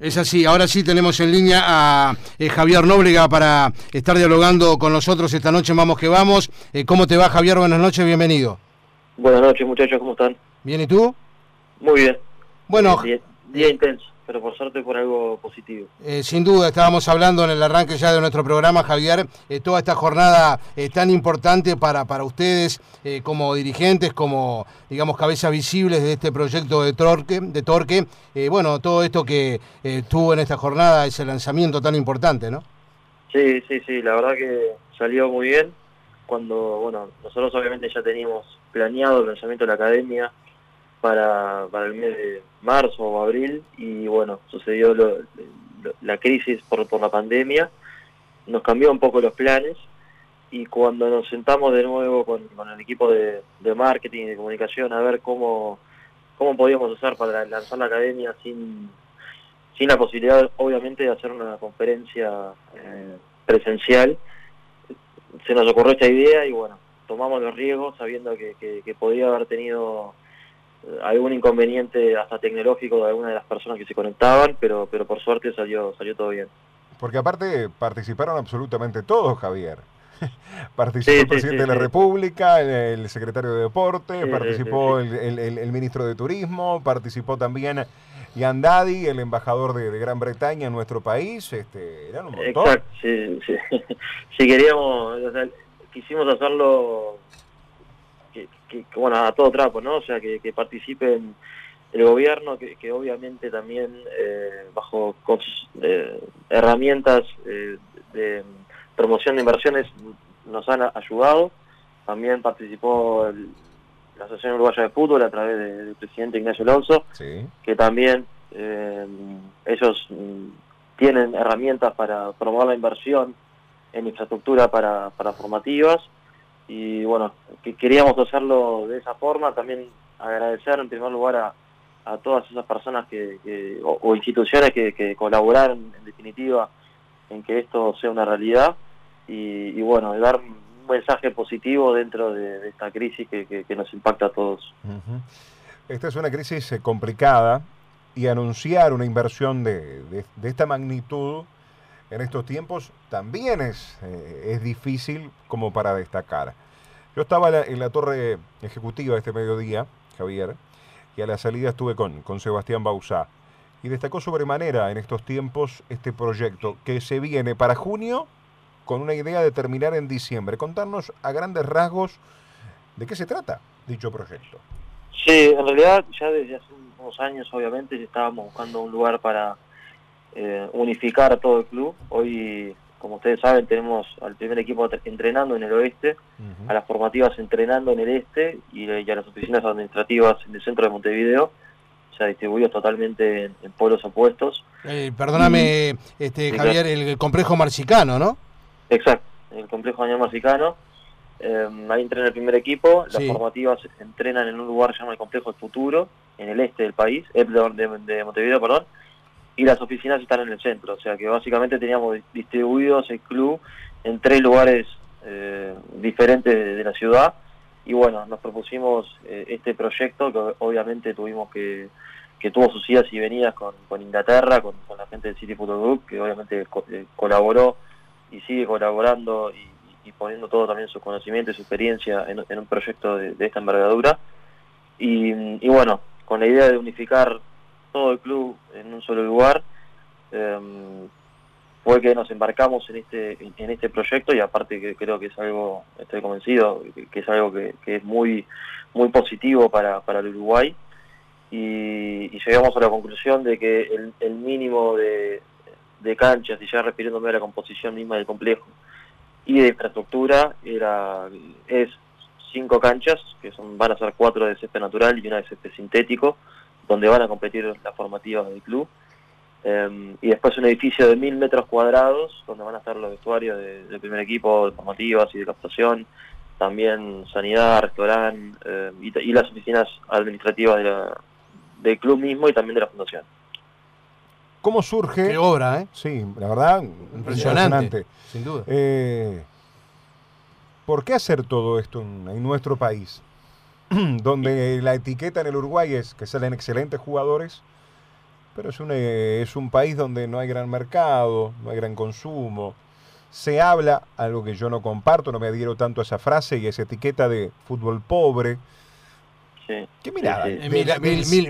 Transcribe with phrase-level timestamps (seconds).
[0.00, 4.94] Es así, ahora sí tenemos en línea a eh, Javier Nóbrega para estar dialogando con
[4.94, 6.50] nosotros esta noche, vamos que vamos.
[6.72, 7.58] Eh, ¿Cómo te va Javier?
[7.58, 8.58] Buenas noches, bienvenido.
[9.18, 10.34] Buenas noches muchachos, ¿cómo están?
[10.64, 11.14] Bien, ¿y tú?
[11.80, 12.16] Muy bien.
[12.66, 13.02] Bueno,
[13.52, 15.88] día intenso pero por suerte por algo positivo.
[16.04, 19.80] Eh, sin duda, estábamos hablando en el arranque ya de nuestro programa, Javier, eh, toda
[19.80, 22.80] esta jornada eh, tan importante para, para ustedes
[23.24, 28.06] como dirigentes, como, digamos, cabezas visibles de este proyecto de Torque, de Torque.
[28.48, 29.58] bueno, todo esto que
[30.08, 32.62] tuvo en esta jornada, ese lanzamiento tan importante, ¿no?
[33.32, 35.72] Sí, sí, sí, la verdad que salió muy bien.
[36.26, 40.30] Cuando, bueno, nosotros obviamente ya teníamos planeado el lanzamiento de la academia,
[41.00, 44.94] para, para el mes de marzo o abril y bueno, sucedió
[46.02, 47.70] la crisis por, por la pandemia,
[48.46, 49.76] nos cambió un poco los planes
[50.50, 53.42] y cuando nos sentamos de nuevo con, el equipo de,
[53.74, 55.78] marketing y de comunicación a ver cómo,
[56.36, 58.90] cómo podíamos usar para lanzar la academia sin,
[59.78, 64.18] sin la posibilidad obviamente de hacer una conferencia eh, presencial,
[65.46, 68.54] se nos ocurrió esta idea y bueno, tomamos los riesgos sabiendo que,
[68.84, 70.14] que podía haber tenido
[71.02, 75.20] algún inconveniente hasta tecnológico de alguna de las personas que se conectaban, pero, pero por
[75.20, 76.48] suerte salió, salió todo bien.
[76.98, 79.78] Porque aparte participaron absolutamente todos, Javier.
[80.76, 86.82] Participó el presidente de la República, el, secretario de Deporte, participó el, ministro de Turismo,
[86.82, 87.86] participó también
[88.34, 91.50] Yandadi, el embajador de, Gran Bretaña en nuestro país.
[91.54, 92.66] Este, eran un montón.
[92.66, 93.54] Exacto, sí, sí.
[94.38, 95.20] si queríamos,
[95.92, 97.16] quisimos hacerlo
[98.32, 98.48] que,
[98.96, 99.96] bueno, a todo trapo, ¿no?
[99.96, 101.34] O sea, que, que participen
[101.92, 105.40] el gobierno, que, obviamente también eh, bajo con
[105.82, 107.78] eh, herramientas eh,
[108.12, 108.44] de
[108.94, 109.86] promoción de inversiones
[110.46, 111.50] nos han ayudado.
[112.06, 113.28] También participó
[114.18, 117.04] la Asociación Uruguaya de Fútbol a través del presidente Ignacio Alonso,
[117.62, 120.48] que también ellos mm,
[120.96, 123.34] tienen herramientas para promover la inversión
[123.92, 125.98] en infraestructura para, para formativas
[126.66, 131.54] y bueno, que queríamos hacerlo de esa forma, también agradecer en primer lugar a,
[132.22, 136.68] todas esas personas que, o, instituciones que, colaboraron en definitiva
[137.28, 138.74] en que esto sea una realidad
[139.28, 140.56] y, bueno, dar un
[140.88, 144.74] mensaje positivo dentro de, esta crisis que, nos impacta a todos.
[145.88, 147.62] Esta es una crisis eh, complicada
[148.16, 151.44] y anunciar una inversión de, de, esta magnitud
[152.10, 156.54] en estos tiempos también es, eh, es difícil como para destacar.
[157.16, 159.86] Yo estaba en la torre ejecutiva este mediodía,
[160.18, 160.56] Javier,
[161.16, 163.28] y a la salida estuve con, con Sebastián Bausá.
[163.82, 168.26] Y destacó sobremanera en estos tiempos este proyecto que se viene para junio
[168.84, 170.56] con una idea de terminar en diciembre.
[170.56, 172.18] Contarnos a grandes rasgos
[172.96, 173.60] de qué se trata
[173.90, 174.58] dicho proyecto.
[175.24, 176.66] Sí, en realidad ya desde hace
[176.98, 179.56] unos años obviamente estábamos buscando un lugar para
[180.34, 181.94] eh, unificar todo el club.
[182.08, 186.16] Hoy, como ustedes saben, tenemos al primer equipo entrenando en el oeste,
[186.68, 190.84] a las formativas entrenando en el este y, a las oficinas administrativas en el centro
[190.84, 191.44] de Montevideo,
[192.12, 194.64] o sea, distribuidos totalmente en, pueblos opuestos.
[194.84, 198.36] Eh, perdóname, este, Javier, el, complejo marcicano, ¿no?
[198.90, 200.76] Exacto, el complejo Daniel Marcicano.
[201.42, 205.52] Eh, ahí entrena el primer equipo, las formativas entrenan en un lugar llamado el Complejo
[205.52, 208.84] del Futuro, en el este del país, de, de Montevideo, perdón,
[209.60, 210.94] y las oficinas están en el centro.
[210.94, 213.60] O sea que básicamente teníamos distribuidos el club
[214.02, 214.86] en tres lugares
[215.22, 217.34] eh, diferentes de, la ciudad.
[217.84, 221.88] Y bueno, nos propusimos eh, este proyecto que obviamente tuvimos que,
[222.38, 226.06] que tuvo sus idas y venidas con, Inglaterra, con, la gente del City Football Group,
[226.06, 227.76] que obviamente eh, colaboró
[228.30, 229.68] y sigue colaborando y,
[230.12, 234.18] poniendo todo también su conocimiento y su experiencia en, un proyecto de, esta envergadura.
[234.98, 237.40] Y bueno, con la idea de unificar
[237.92, 239.62] todo el club en un solo lugar.
[240.32, 241.08] Em,
[241.82, 245.38] fue que nos embarcamos en este en este proyecto y aparte que creo que es
[245.38, 248.44] algo, estoy convencido, que, es algo que, es muy
[248.92, 250.74] muy positivo para, para el Uruguay
[251.50, 253.90] y, llegamos a la conclusión de que
[254.20, 255.42] el, mínimo de,
[256.00, 258.66] de, canchas, y ya refiriéndome a la composición misma del complejo
[259.46, 261.28] y de infraestructura, era
[261.66, 261.90] es
[262.52, 265.72] cinco canchas, que son van a ser cuatro de césped natural y una de césped
[265.72, 266.36] sintético,
[266.90, 268.88] donde van a competir las formativas del club.
[269.62, 273.58] Em, y después un edificio de mil metros cuadrados, donde van a estar los vestuarios
[273.58, 276.04] del primer equipo, de formativas y de captación,
[276.58, 280.82] también sanidad, restaurante em, y, las oficinas administrativas
[281.80, 283.22] del club mismo y también de la fundación.
[284.60, 285.28] ¿Cómo surge?
[285.28, 285.86] Qué obra, ¿eh?
[285.92, 286.82] Sí, la verdad,
[287.14, 288.04] impresionante.
[288.32, 288.64] Sin duda.
[288.66, 289.42] Eh,
[290.84, 293.22] ¿Por qué hacer todo esto en nuestro país?
[294.22, 297.62] donde la etiqueta en el Uruguay es que salen excelentes jugadores,
[298.54, 301.94] pero es un, eh, es un país donde no hay gran mercado, no hay gran
[301.94, 302.74] consumo.
[303.30, 306.66] Se habla, algo que yo no comparto, no me adhiero tanto a esa frase y
[306.66, 308.58] esa etiqueta de fútbol pobre.
[309.66, 309.86] Sí.
[310.02, 310.46] ¿Qué mirada?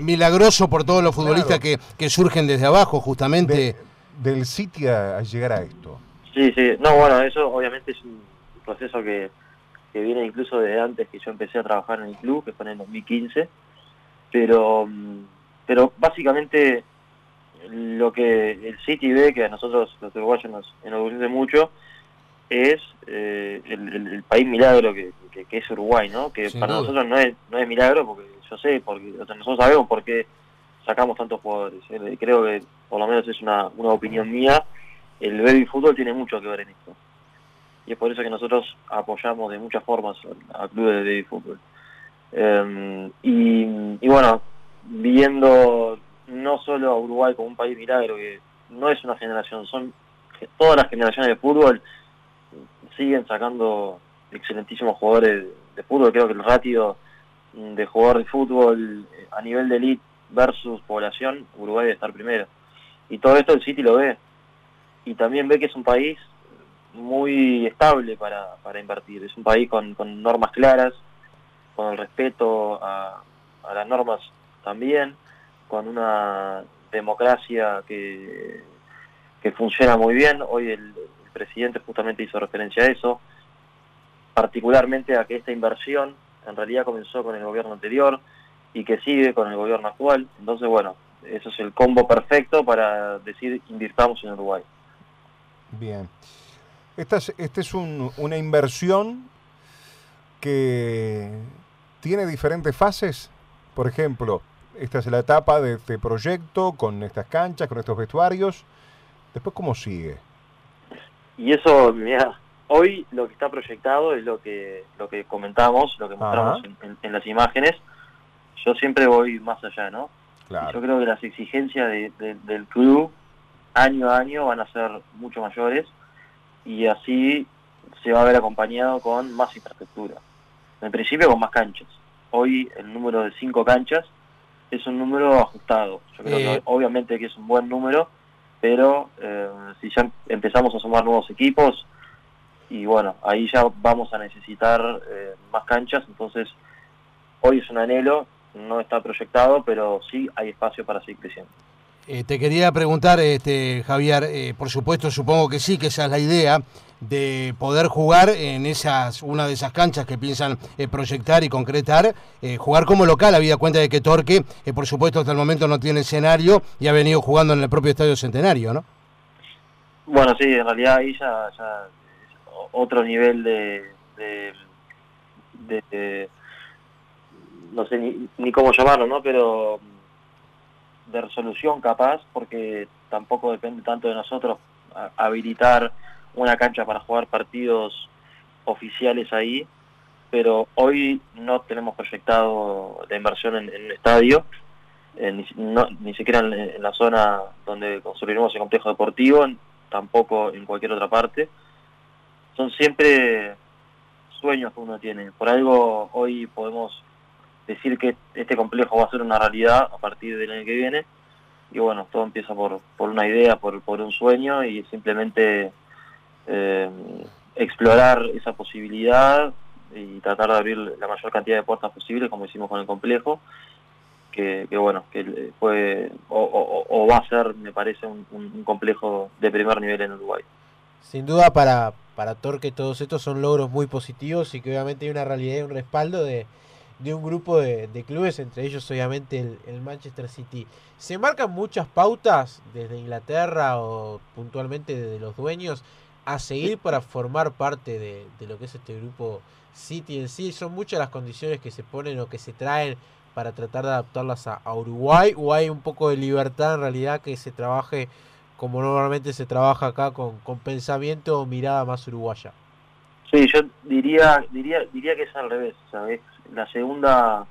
[0.01, 3.75] milagroso por todos los futbolistas que, surgen desde abajo, justamente.
[4.21, 5.99] del City a, llegar a esto.
[6.33, 6.71] Sí, sí.
[6.79, 8.21] No, bueno, eso obviamente es un
[8.63, 9.29] proceso que,
[9.91, 12.65] que viene incluso desde antes que yo empecé a trabajar en el club, que fue
[12.65, 13.49] en el 2015.
[14.31, 15.25] Pero, mm,
[15.65, 16.83] pero básicamente
[17.69, 21.71] lo que el City ve, que a nosotros los uruguayos nos enorgullece mucho,
[22.49, 25.11] es eh, el, país milagro que,
[25.49, 26.33] es Uruguay, ¿no?
[26.33, 30.03] Que para nosotros no es, no es milagro, porque yo sé, porque nosotros sabemos por
[30.03, 30.25] qué
[30.85, 31.79] sacamos tantos jugadores.
[31.89, 32.17] ¿eh?
[32.19, 34.63] Creo que, por lo menos es una, una opinión mía,
[35.19, 36.93] el baby fútbol tiene mucho que ver en esto.
[37.85, 40.17] Y es por eso que nosotros apoyamos de muchas formas
[40.53, 41.59] al club de fútbol.
[42.31, 44.41] Em, y, y bueno,
[44.83, 48.39] viendo no solo a Uruguay como un país milagro, que
[48.69, 49.93] no es una generación, son
[50.57, 51.81] todas las generaciones de fútbol
[52.97, 53.99] siguen sacando
[54.31, 55.45] excelentísimos jugadores
[55.75, 56.11] de fútbol.
[56.11, 56.97] Creo que el ratio
[57.53, 62.47] de jugador de fútbol a nivel de elite versus población, Uruguay debe estar primero.
[63.09, 64.17] Y todo esto el City lo ve.
[65.05, 66.17] Y también ve que es un país
[66.93, 69.23] muy estable para, para invertir.
[69.23, 70.93] Es un país con, con normas claras,
[71.75, 73.23] con el respeto a,
[73.73, 74.19] las normas
[74.63, 75.15] también
[75.67, 78.61] con una democracia que,
[79.41, 80.41] que funciona muy bien.
[80.47, 80.93] Hoy el,
[81.31, 83.21] presidente justamente hizo referencia a eso,
[84.33, 86.13] particularmente a que esta inversión
[86.45, 88.19] en realidad comenzó con el gobierno anterior
[88.73, 90.27] y que sigue con el gobierno actual.
[90.39, 90.95] Entonces, bueno,
[91.25, 94.61] eso es el combo perfecto para decir invirtamos en Uruguay.
[95.71, 96.09] Bien.
[96.97, 99.29] Esta es, este es una inversión
[100.41, 101.31] que
[102.01, 103.29] tiene diferentes fases.
[103.75, 104.41] Por ejemplo,
[104.77, 108.65] esta es la etapa de este proyecto con estas canchas, con estos vestuarios.
[109.33, 110.17] Después, ¿cómo sigue?
[111.37, 116.09] Y eso, mira, hoy lo que está proyectado es lo que lo que comentamos, lo
[116.09, 116.61] que mostramos
[117.01, 117.73] en, las imágenes.
[118.65, 120.09] Yo siempre voy más allá, ¿no?
[120.49, 121.89] Yo creo que las exigencias
[122.19, 123.09] del club
[123.73, 125.87] año a año van a ser mucho mayores
[126.65, 127.45] y así
[128.03, 130.15] se va a ver acompañado con más infraestructura.
[130.81, 131.87] En principio con más canchas.
[132.31, 134.05] Hoy el número de cinco canchas
[134.71, 136.01] es un número ajustado.
[136.17, 136.61] Yo creo que eh.
[136.65, 138.09] obviamente que es un buen número,
[138.59, 139.49] pero eh,
[139.81, 141.85] si ya empezamos a sumar nuevos equipos,
[142.69, 146.47] y bueno, ahí ya vamos a necesitar eh, más canchas, entonces
[147.41, 151.51] hoy es un anhelo, no está proyectado, pero sí hay espacio para seguir creciendo.
[152.05, 156.61] Te quería preguntar, este, Javier, por supuesto, supongo que sí, que esa es la idea,
[157.01, 162.13] de poder jugar en esas una de esas canchas que piensan eh, proyectar y concretar,
[162.41, 165.67] eh, jugar como local, habida cuenta de que Torque, eh, por supuesto, hasta el momento
[165.67, 168.83] no tiene escenario y ha venido jugando en el propio Estadio Centenario, ¿no?
[170.05, 171.87] Bueno, sí, en realidad ahí ya, ya
[172.71, 173.83] otro nivel de,
[174.17, 174.53] de,
[177.71, 179.23] no sé ni, ni cómo llamarlo, ¿no?
[179.23, 179.79] Pero
[181.11, 184.57] de resolución capaz, porque tampoco depende tanto de nosotros
[185.15, 185.91] habilitar
[186.35, 188.09] una cancha para jugar partidos
[188.65, 189.67] oficiales ahí,
[190.29, 194.45] pero hoy no tenemos proyectado la inversión en, el estadio,
[195.17, 195.45] eh, ni,
[195.99, 199.45] ni, siquiera en, la zona donde construiremos el complejo deportivo,
[199.89, 201.49] tampoco en cualquier otra parte.
[202.55, 203.55] Son siempre
[204.39, 205.31] sueños que uno tiene.
[205.33, 207.03] Por algo hoy podemos
[207.75, 211.05] decir que este complejo va a ser una realidad a partir del año que viene.
[211.71, 215.71] Y bueno, todo empieza por, por una idea, por, por un sueño y simplemente
[216.47, 216.89] eh,
[217.55, 219.53] explorar esa posibilidad
[219.95, 223.39] y tratar de abrir la mayor cantidad de puertas posibles, como hicimos con el complejo,
[224.31, 230.01] que, bueno, que fue o, va a ser, me parece, un, complejo de primer nivel
[230.01, 230.43] en Uruguay.
[231.01, 235.11] Sin duda para, para Torque todos estos son logros muy positivos y que obviamente hay
[235.11, 236.45] una realidad y un respaldo de,
[237.09, 240.67] un grupo de, clubes, entre ellos obviamente el, el, Manchester City.
[240.97, 245.83] Se marcan muchas pautas desde Inglaterra o puntualmente desde los dueños
[246.25, 249.41] a seguir para formar parte de, lo que es este grupo
[249.73, 250.51] City en sí?
[250.51, 252.97] ¿Son muchas las condiciones que se ponen o que se traen
[253.33, 255.33] para tratar de adaptarlas a, Uruguay?
[255.35, 258.07] ¿O hay un poco de libertad en realidad que se trabaje
[258.57, 262.53] como normalmente se trabaja acá con, con pensamiento o mirada más uruguaya?
[263.31, 266.19] Sí, yo diría, diría, diría que es al revés, ¿sabes?
[266.53, 267.45] La segunda,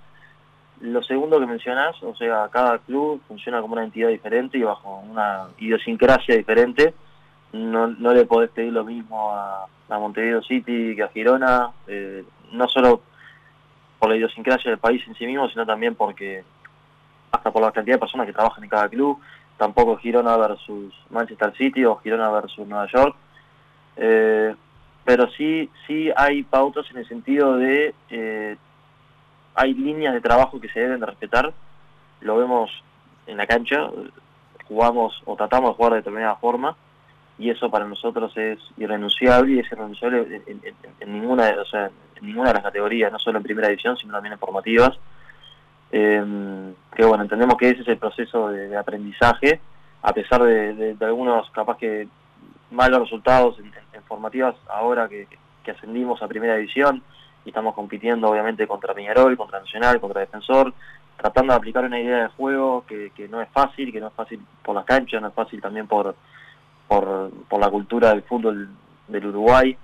[0.80, 5.00] lo segundo que mencionás, o sea, cada club funciona como una entidad diferente y bajo
[5.00, 6.94] una idiosincrasia diferente
[7.52, 12.68] no, no le podés pedir lo mismo a, Montevideo City que a Girona, eh, no
[12.68, 13.02] solo
[13.99, 16.44] por la idiosincrasia del país en sí mismo, sino también porque
[17.32, 19.18] hasta por la cantidad de personas que trabajan en cada club,
[19.59, 23.16] tampoco Girona versus Manchester City o Girona versus Nueva York.
[23.97, 24.54] Eh,
[25.04, 28.56] pero sí, sí hay pautas en el sentido de eh,
[29.54, 31.52] hay líneas de trabajo que se deben de respetar.
[32.21, 32.71] Lo vemos
[33.26, 33.90] en la cancha,
[34.66, 36.76] jugamos o tratamos de jugar de determinada forma
[37.40, 42.49] y eso para nosotros es irrenunciable y es irrenunciable en, ninguna, o sea, en ninguna
[42.49, 44.99] de las categorías, no solo en primera división, sino también en formativas.
[45.90, 49.59] Eh, que bueno, entendemos que ese es el proceso de, aprendizaje,
[50.02, 52.09] a pesar de, algunos capaz que
[52.71, 55.26] malos resultados en, formativas ahora que,
[55.71, 57.00] ascendimos a primera división
[57.44, 60.73] y estamos compitiendo obviamente contra Peñarol, contra Nacional, contra Defensor,
[61.16, 64.40] tratando de aplicar una idea de juego que, no es fácil, que no es fácil
[64.62, 66.14] por las canchas, no es fácil también por,
[66.88, 68.68] por, por la cultura del fútbol
[69.09, 69.76] del Uruguay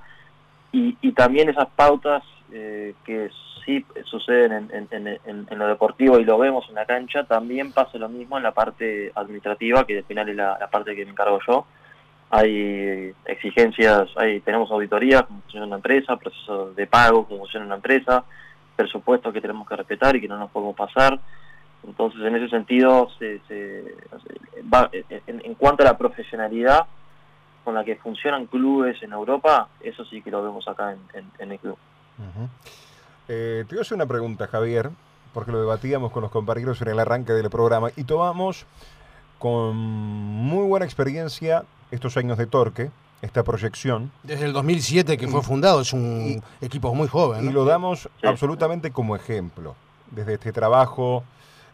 [0.72, 2.22] y, y también esas pautas
[2.52, 3.30] eh, que
[3.64, 8.36] sí suceden en, lo deportivo y lo vemos en la cancha, también pasa lo mismo
[8.36, 11.66] en la parte administrativa, que al final es la, parte que me encargo yo.
[12.30, 17.76] Hay exigencias, hay, tenemos auditoría, como funciona una empresa, proceso de pago, como funciona una
[17.76, 18.24] empresa,
[18.74, 21.18] presupuestos que tenemos que respetar y que no nos podemos pasar.
[21.86, 23.40] Entonces, en ese sentido, se,
[24.72, 26.86] va, en, cuanto a la profesionalidad
[27.64, 30.96] con la que funcionan clubes en Europa, eso sí que lo vemos acá
[31.38, 31.78] en, el club.
[33.28, 34.90] Eh, te voy a hacer una pregunta, Javier,
[35.32, 38.66] porque lo debatíamos con los compañeros en el arranque del programa y tomamos
[39.38, 42.90] con muy buena experiencia estos años de Torque,
[43.22, 44.10] esta proyección.
[44.22, 47.44] Desde el 2007 que fue fundado, es un equipo muy joven.
[47.44, 49.74] Y lo damos absolutamente como ejemplo,
[50.10, 51.24] desde este trabajo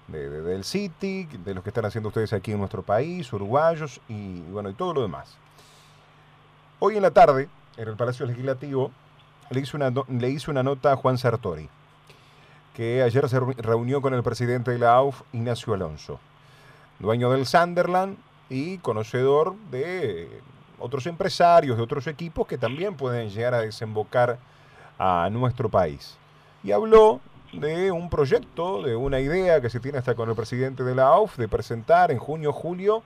[0.09, 4.69] del City, de lo que están haciendo ustedes aquí en nuestro país, uruguayos y bueno,
[4.71, 5.37] y todo lo demás.
[6.81, 8.91] Hoy en la tarde, en el Palacio Legislativo,
[9.51, 11.69] le hizo una, le hizo una nota a Juan Sartori,
[12.75, 16.19] que ayer se reunió con el presidente de la AUF, Ignacio Alonso,
[17.03, 18.17] dueño del Sunderland
[18.49, 20.29] y conocedor de
[20.79, 24.39] otros empresarios, de otros equipos que también pueden llegar a desembocar
[24.99, 26.17] a nuestro país.
[26.63, 27.21] Y habló
[27.53, 31.09] de un proyecto, de una idea que se tiene hasta con el presidente de la
[31.09, 33.03] AUF de presentar en junio, julio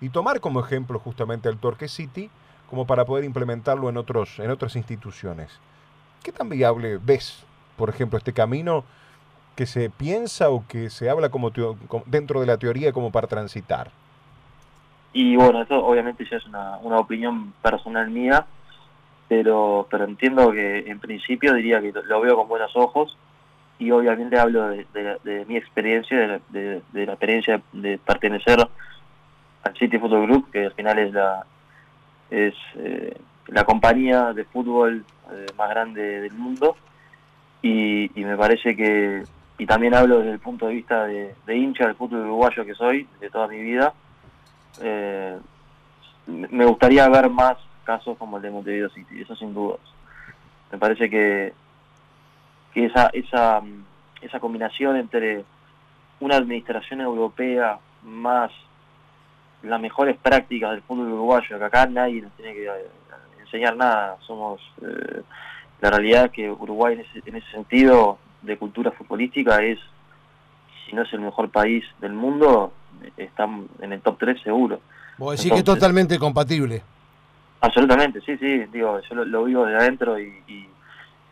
[0.00, 2.30] y tomar como ejemplo justamente al Torque City
[2.70, 5.50] como para poder implementarlo en, otros, en otras instituciones.
[6.22, 7.42] ¿Qué tan viable ves,
[7.76, 8.84] por ejemplo, este camino
[9.56, 11.50] que se piensa o que se habla como,
[12.06, 13.90] dentro de la teoría como para transitar?
[15.12, 18.46] Y bueno, eso obviamente ya es una, opinión personal mía,
[19.28, 23.16] pero, pero entiendo que en principio diría que lo veo con buenos ojos
[23.78, 28.58] y obviamente hablo de, mi experiencia, de, la experiencia de pertenecer
[29.62, 31.44] al City Football Group, que al final es la
[32.30, 33.16] es eh,
[33.48, 36.76] la compañía de fútbol eh, más grande del mundo
[37.62, 39.22] y, me parece que,
[39.60, 43.06] y también hablo desde el punto de vista de, hincha del fútbol uruguayo que soy,
[43.20, 43.92] de toda mi vida,
[44.80, 45.38] eh,
[46.26, 49.80] me gustaría ver más casos como el de Montevideo City, eso sin dudas.
[50.72, 51.52] Me parece que,
[52.74, 53.60] esa, esa,
[54.22, 55.44] esa combinación entre
[56.20, 58.50] una administración europea más
[59.62, 62.66] las mejores prácticas del fútbol uruguayo, que acá nadie nos tiene que
[63.42, 64.16] enseñar nada.
[64.26, 65.20] Somos eh,
[65.82, 69.78] la realidad que Uruguay en ese, en ese sentido de cultura futbolística es,
[70.84, 72.72] si no es el mejor país del mundo,
[73.16, 73.48] está
[73.80, 74.80] en el top 3 seguro.
[75.18, 76.82] Vos decís que es totalmente compatible.
[77.60, 80.66] Absolutamente, sí, sí, digo, yo lo, vivo de adentro y,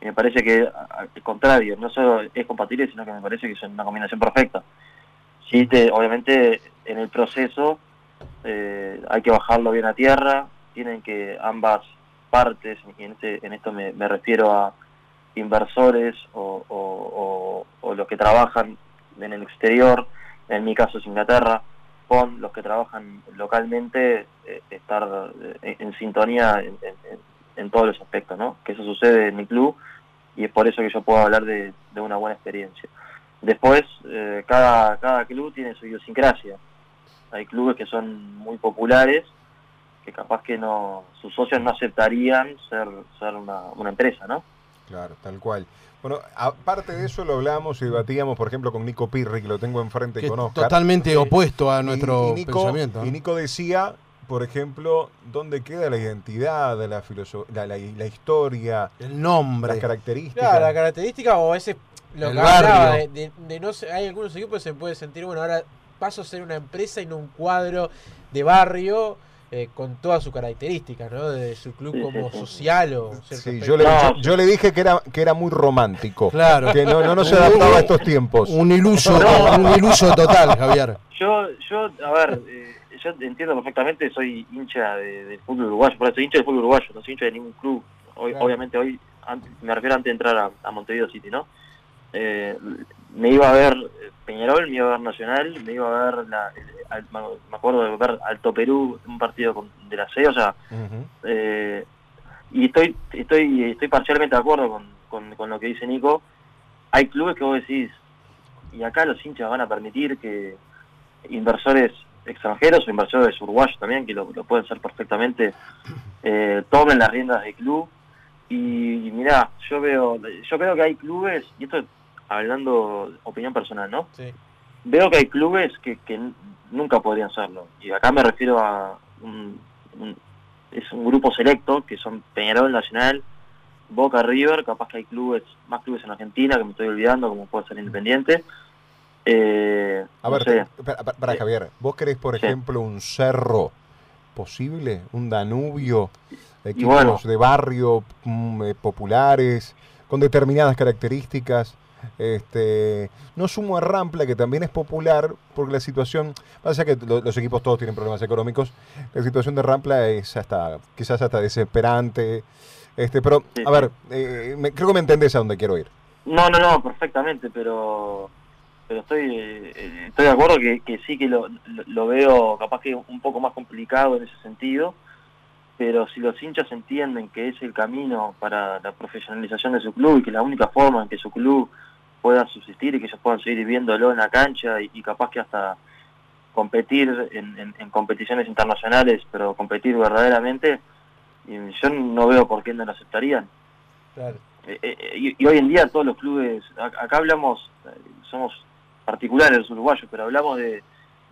[0.00, 3.62] me parece que al contrario, no solo es compatible, sino que me parece que es
[3.65, 4.62] una combinación perfecta.
[5.50, 7.81] Sí, te, obviamente en el proceso
[8.45, 11.81] eh, hay que bajarlo bien a tierra, tienen que ambas
[12.31, 14.73] partes, y en, este, en esto me, refiero a
[15.35, 17.64] inversores o,
[17.97, 18.78] los que trabajan
[19.20, 20.06] en el exterior,
[20.49, 21.62] en mi caso es Inglaterra,
[22.06, 25.32] con los que trabajan localmente, eh, estar
[25.62, 26.62] eh, en, sintonía
[27.56, 28.56] en, todos los aspectos, ¿no?
[28.64, 29.75] Que eso sucede en mi club
[30.37, 32.88] y es por eso que yo puedo hablar de, una buena experiencia.
[33.42, 36.56] Después, eh, cada, cada club tiene su idiosincrasia.
[37.32, 39.25] Hay clubes que son muy populares
[40.08, 44.42] que capaz que no sus socios no aceptarían ser, ser una, empresa, ¿no?
[44.88, 45.66] Claro, tal cual.
[46.02, 49.59] Bueno, aparte de eso lo hablamos y debatíamos, por ejemplo, con Nico Pirri, que lo
[49.59, 53.04] tengo enfrente que con Totalmente opuesto a nuestro pensamiento.
[53.04, 53.95] Y Nico decía,
[54.28, 57.02] por ejemplo, dónde queda la identidad, la,
[57.66, 60.49] la, la, historia, el nombre, las características.
[60.49, 61.76] Claro, la característica o ese
[62.14, 65.62] lo que hablaba de, de, no hay algunos equipos que se puede sentir, bueno, ahora
[65.99, 67.90] paso a ser una empresa y no un cuadro
[68.33, 69.16] de barrio
[69.50, 71.31] eh, con todas sus características, ¿no?
[71.31, 73.87] De su club como social o sí, yo, le,
[74.21, 76.31] yo, le, dije que era que era muy romántico.
[76.31, 76.71] Claro.
[76.71, 78.50] Que no, no, se adaptaba a estos tiempos.
[78.50, 79.19] Un iluso,
[79.59, 80.99] un iluso total, Javier.
[81.19, 86.17] Yo, yo a ver, eh, yo entiendo perfectamente, soy hincha del fútbol uruguayo, por eso
[86.17, 87.83] soy hincha del fútbol uruguayo, no soy hincha de ningún club.
[88.17, 88.99] Hoy, Obviamente hoy,
[89.62, 91.47] me refiero antes de entrar a, Montevideo City, ¿no?
[92.12, 92.57] Eh,
[93.15, 93.75] me iba a ver
[94.25, 96.53] Peñarol, me iba a ver Nacional, me iba a ver, la,
[97.12, 100.55] me acuerdo de ver Alto Perú, un partido de la C, o sea,
[101.25, 101.85] eh,
[102.50, 106.23] y estoy, estoy, estoy parcialmente de acuerdo con, con lo que dice Nico.
[106.91, 107.91] Hay clubes que vos decís,
[108.73, 110.57] y acá los hinchas van a permitir que
[111.29, 111.93] inversores
[112.27, 115.55] extranjeros o inversores uruguayos también, que lo, pueden ser perfectamente,
[116.23, 117.88] eh, tomen las riendas del club.
[118.50, 120.19] Y, mira yo veo
[120.50, 121.85] yo veo que hay clubes, y esto
[122.28, 124.06] hablando opinión personal, ¿no?
[124.85, 126.20] Veo que hay clubes que, que
[126.70, 127.66] nunca podrían serlo.
[127.80, 129.61] Y acá me refiero a un,
[130.70, 133.23] es un grupo selecto, que son Peñarol Nacional,
[133.90, 137.47] Boca River, capaz que hay clubes, más clubes en Argentina, que me estoy olvidando, como
[137.47, 138.44] puede ser Independiente,
[139.30, 140.66] eh, a ver,
[141.20, 143.73] para, Javier, ¿vos querés, por ejemplo, un cerro
[144.35, 145.02] posible?
[145.12, 146.08] ¿Un Danubio?
[146.64, 149.75] Equipos de barrio mm, eh, populares,
[150.08, 151.75] con determinadas características.
[152.19, 157.37] Este, no sumo a Rampla, que también es popular, porque la situación, pasa que los
[157.37, 158.73] equipos todos tienen problemas económicos,
[159.14, 162.43] la situación de Rampla es hasta, quizás hasta desesperante,
[162.97, 165.87] este, pero, a ver, eh, creo que me entendés a dónde quiero ir.
[166.25, 168.31] No, no, no, perfectamente, pero
[168.88, 171.47] pero estoy eh, estoy de acuerdo que, sí que lo,
[171.87, 174.95] lo, veo capaz que un poco más complicado en ese sentido,
[175.78, 180.18] pero si los hinchas entienden que es el camino para la profesionalización de su club
[180.18, 181.70] y que la única forma en que su club
[182.20, 185.76] pueda subsistir y que ellos puedan seguir viéndolo en la cancha y, capaz que hasta
[186.52, 190.80] competir en, en, competiciones internacionales, pero competir verdaderamente,
[191.47, 193.49] yo no veo por qué no lo aceptarían.
[194.14, 194.37] Claro.
[194.66, 197.70] Eh, eh, y, y, hoy en día todos los clubes, acá hablamos,
[198.28, 198.52] somos
[199.08, 200.82] particulares los uruguayos, pero hablamos de,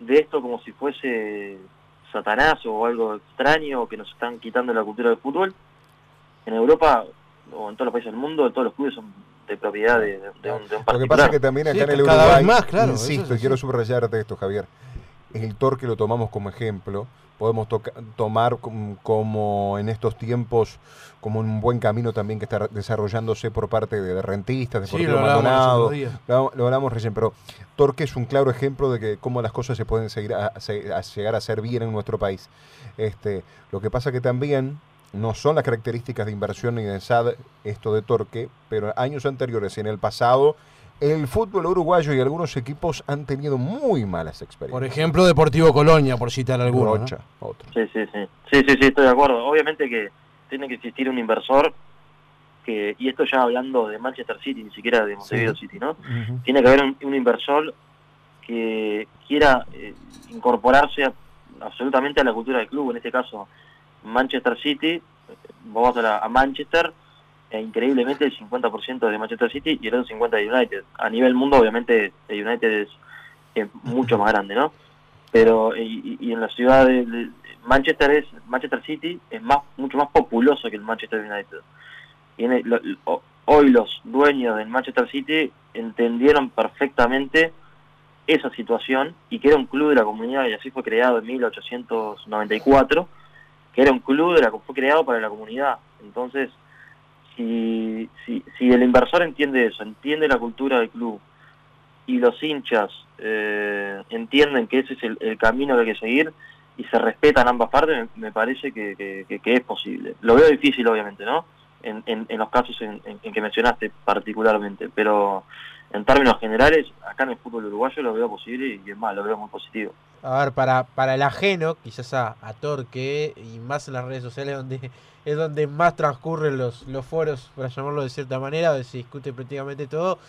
[0.07, 1.59] esto como si fuese
[2.11, 5.53] Satanás o algo extraño que nos están quitando la cultura del fútbol.
[6.45, 7.05] En Europa
[7.53, 9.13] o en todos los países del mundo, todos los clubes son
[9.47, 10.93] de propiedad de, un, particular.
[10.93, 13.55] Lo que pasa es que también acá en el Uruguay, más, claro, insisto, y quiero
[13.55, 14.65] subrayarte esto, Javier,
[15.33, 17.67] el torque lo tomamos como ejemplo, podemos
[18.15, 18.57] tomar
[19.03, 20.79] como en estos tiempos
[21.21, 25.19] como un buen camino también que está desarrollándose por parte de rentistas, de sí, lo
[25.19, 25.91] Maldonado.
[26.27, 27.33] Lo, lo, hablamos recién, pero
[27.75, 30.53] Torque es un claro ejemplo de que cómo las cosas se pueden seguir a,
[31.15, 32.49] llegar a ser bien en nuestro país.
[32.97, 34.79] Este, lo que pasa que también
[35.13, 39.77] no son las características de inversión ni de SAD esto de Torque, pero años anteriores
[39.77, 40.55] y en el pasado
[40.99, 44.79] el fútbol uruguayo y algunos equipos han tenido muy malas experiencias.
[44.79, 46.95] Por ejemplo, Deportivo Colonia, por citar alguno.
[46.95, 47.69] Rocha, otro.
[47.73, 48.27] Sí, sí, sí.
[48.51, 49.45] Sí, sí, sí, estoy de acuerdo.
[49.45, 50.09] Obviamente que
[50.49, 51.73] tiene que existir un inversor
[52.65, 55.95] que, y esto ya hablando de Manchester City, ni siquiera de Montevideo City, ¿no?
[56.43, 57.73] Tiene que haber un, inversor
[58.41, 59.93] que quiera eh,
[60.29, 61.11] incorporarse
[61.61, 63.47] absolutamente a la cultura del club, en este caso
[64.03, 65.01] Manchester City,
[65.65, 66.93] vamos a, a Manchester,
[67.49, 70.83] e increíblemente el 50% de Manchester City y el otro 50% de United.
[70.97, 72.87] A nivel mundo, obviamente, el United
[73.53, 74.71] es, mucho más grande, ¿no?
[75.31, 77.29] Pero, y, en la ciudad de,
[77.65, 81.57] Manchester es Manchester City es más mucho más populoso que el Manchester United.
[82.37, 82.45] Y
[83.45, 87.51] hoy los dueños del Manchester City entendieron perfectamente
[88.27, 91.25] esa situación y que era un club de la comunidad y así fue creado en
[91.25, 93.07] 1894,
[93.73, 95.79] que era un club de la fue creado para la comunidad.
[96.01, 96.49] Entonces,
[97.37, 101.21] si, si, si el inversor entiende eso, entiende la cultura del club
[102.07, 106.33] y los hinchas eh, entienden que ese es el, camino que hay que seguir
[106.77, 110.15] y se respetan ambas partes, me, parece que, es posible.
[110.21, 111.45] Lo veo difícil, obviamente, ¿no?
[111.83, 115.43] En, en, los casos en, que mencionaste particularmente, pero
[115.91, 119.23] en términos generales, acá en el fútbol uruguayo lo veo posible y es más, lo
[119.23, 119.93] veo muy positivo.
[120.23, 124.57] A ver, para, para el ajeno, quizás a, Torque y más en las redes sociales
[124.57, 124.91] donde
[125.25, 129.33] es donde más transcurren los, los foros, para llamarlo de cierta manera, donde se discute
[129.33, 130.19] prácticamente todo.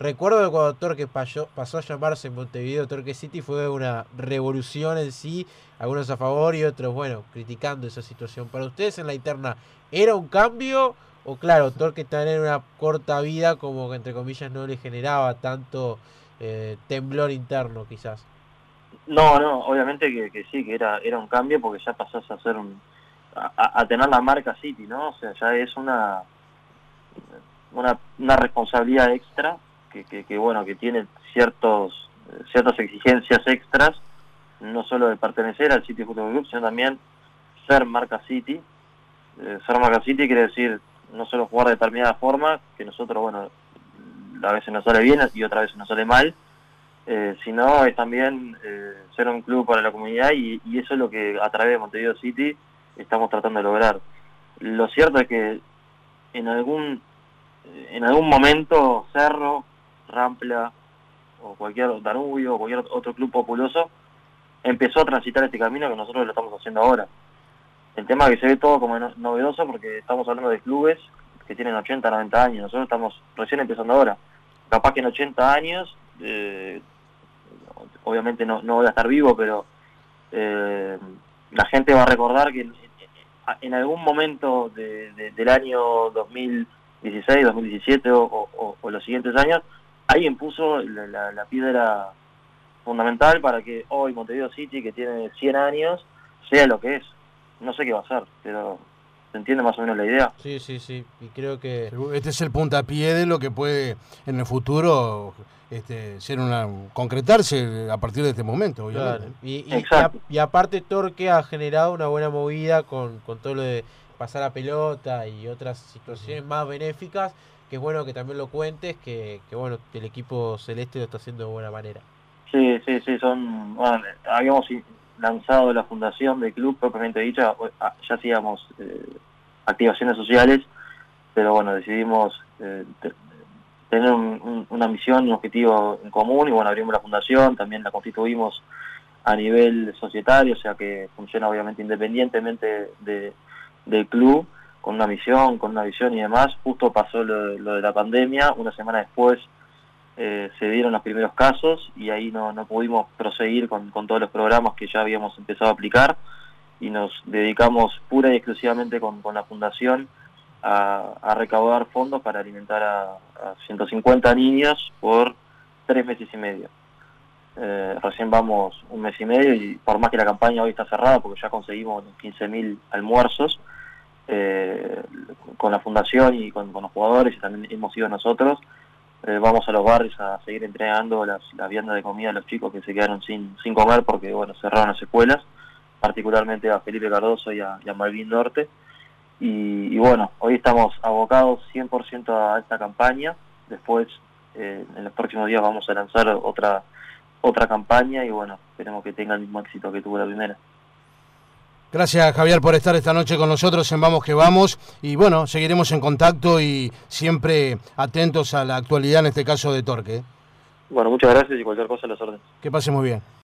[0.00, 4.98] Recuerdo que cuando Torque pasó, pasó a llamarse en Montevideo Torque City fue una revolución
[4.98, 5.46] en sí,
[5.78, 8.48] algunos a favor y otros, bueno, criticando esa situación.
[8.48, 9.56] Para ustedes en la interna,
[9.90, 10.94] ¿era un cambio?
[11.24, 15.34] O claro, Torque también en una corta vida, como que entre comillas no le generaba
[15.34, 15.98] tanto
[16.40, 18.24] eh, temblor interno quizás.
[19.06, 22.38] No, no, obviamente que, que, sí, que era, era un cambio porque ya pasás a
[22.38, 22.80] ser un,
[23.34, 25.08] a, tener la marca City, ¿no?
[25.08, 26.22] O sea, ya es una,
[27.72, 29.56] una, una responsabilidad extra
[29.90, 32.08] que, que, bueno, que tiene ciertos,
[32.52, 34.00] ciertas exigencias extras,
[34.60, 36.98] no solo de pertenecer al City Football Club, sino también
[37.66, 38.60] ser marca City.
[39.40, 40.80] Eh, ser marca City quiere decir
[41.12, 43.50] no solo jugar de determinada forma, que nosotros, bueno,
[44.42, 46.34] a veces nos sale bien y otra vez nos sale mal,
[47.06, 51.08] eh, sino es también eh, ser un club para la comunidad y, eso es lo
[51.10, 52.56] que a través de Montevideo City
[52.96, 54.00] estamos tratando de lograr.
[54.60, 55.60] Lo cierto es que
[56.34, 57.00] en algún
[57.90, 59.64] en algún momento Cerro,
[60.08, 60.72] Rampla
[61.42, 63.90] o cualquier Danubio o cualquier otro club populoso
[64.62, 67.06] empezó a transitar este camino que nosotros lo estamos haciendo ahora.
[67.98, 71.00] El tema que se ve todo como novedoso porque estamos hablando de clubes
[71.48, 74.16] que tienen 80, 90 años, nosotros estamos recién empezando ahora.
[74.68, 76.80] Capaz que en 80 años, eh,
[78.04, 79.64] obviamente no, no voy a estar vivo, pero
[80.30, 80.96] eh,
[81.50, 82.70] la gente va a recordar que
[83.62, 89.60] en, algún momento del año 2016, 2017 o, los siguientes años,
[90.06, 92.10] alguien puso la, la piedra
[92.84, 96.06] fundamental para que hoy Montevideo City, que tiene 100 años,
[96.48, 97.17] sea lo que es.
[97.60, 98.78] No sé qué va a ser, pero
[99.32, 100.32] ¿se entiende más o menos la idea?
[100.38, 101.04] Sí, sí, sí.
[101.20, 101.92] Y creo que...
[102.14, 105.34] Este es el puntapié de lo que puede en el futuro
[105.70, 109.28] este, ser una concretarse a partir de este momento, obviamente.
[109.42, 109.66] Y,
[110.28, 113.84] y, aparte Torque ha generado una buena movida con, con todo lo de
[114.16, 117.34] pasar a pelota y otras situaciones más benéficas,
[117.68, 121.04] que es bueno que también lo cuentes, que, que bueno, que el equipo celeste lo
[121.04, 122.00] está haciendo de buena manera.
[122.50, 124.66] Sí, sí, sí, son, bueno, habíamos
[125.20, 129.16] lanzado la fundación del club propiamente dicha, ah, ya hacíamos eh,
[129.66, 130.60] activaciones sociales,
[131.34, 132.84] pero bueno, decidimos eh,
[133.90, 138.62] tener una misión, un objetivo en común y bueno, abrimos la fundación, también la constituimos
[139.24, 143.32] a nivel societario, o sea que funciona obviamente independientemente de,
[143.86, 144.46] del club,
[144.80, 146.56] con una misión, con una visión y demás.
[146.62, 149.38] Justo pasó lo de la pandemia, una semana después
[150.20, 154.30] eh, se dieron los primeros casos y ahí no, no pudimos proseguir con, todos los
[154.30, 156.16] programas que ya habíamos empezado a aplicar
[156.80, 160.08] y nos dedicamos pura y exclusivamente con, la fundación
[160.60, 165.36] a, recaudar fondos para alimentar a, 150 niños por
[165.86, 166.68] tres meses y medio.
[167.56, 170.84] Eh, recién vamos un mes y medio y por más que la campaña hoy está
[170.86, 173.60] cerrada porque ya conseguimos 15.000 almuerzos
[174.26, 175.00] eh,
[175.56, 178.58] con la fundación y con, con, los jugadores y también hemos ido nosotros,
[179.26, 182.46] eh, vamos a los barrios a seguir entregando las, las viandas de comida a los
[182.46, 185.42] chicos que se quedaron sin, sin comer porque bueno cerraron las escuelas,
[186.00, 188.68] particularmente a Felipe Cardoso y a, Malvin Norte.
[189.40, 193.36] Y, bueno, hoy estamos abocados 100% a esta campaña,
[193.68, 194.08] después
[194.56, 196.82] eh, en los próximos días vamos a lanzar otra,
[197.40, 200.56] otra campaña y bueno, esperemos que tenga el mismo éxito que tuvo la primera.
[201.90, 205.90] Gracias Javier por estar esta noche con nosotros en Vamos que Vamos y bueno, seguiremos
[205.92, 210.22] en contacto y siempre atentos a la actualidad en este caso de Torque.
[210.90, 212.42] Bueno, muchas gracias y cualquier cosa las órdenes.
[212.60, 213.22] Que pase muy bien.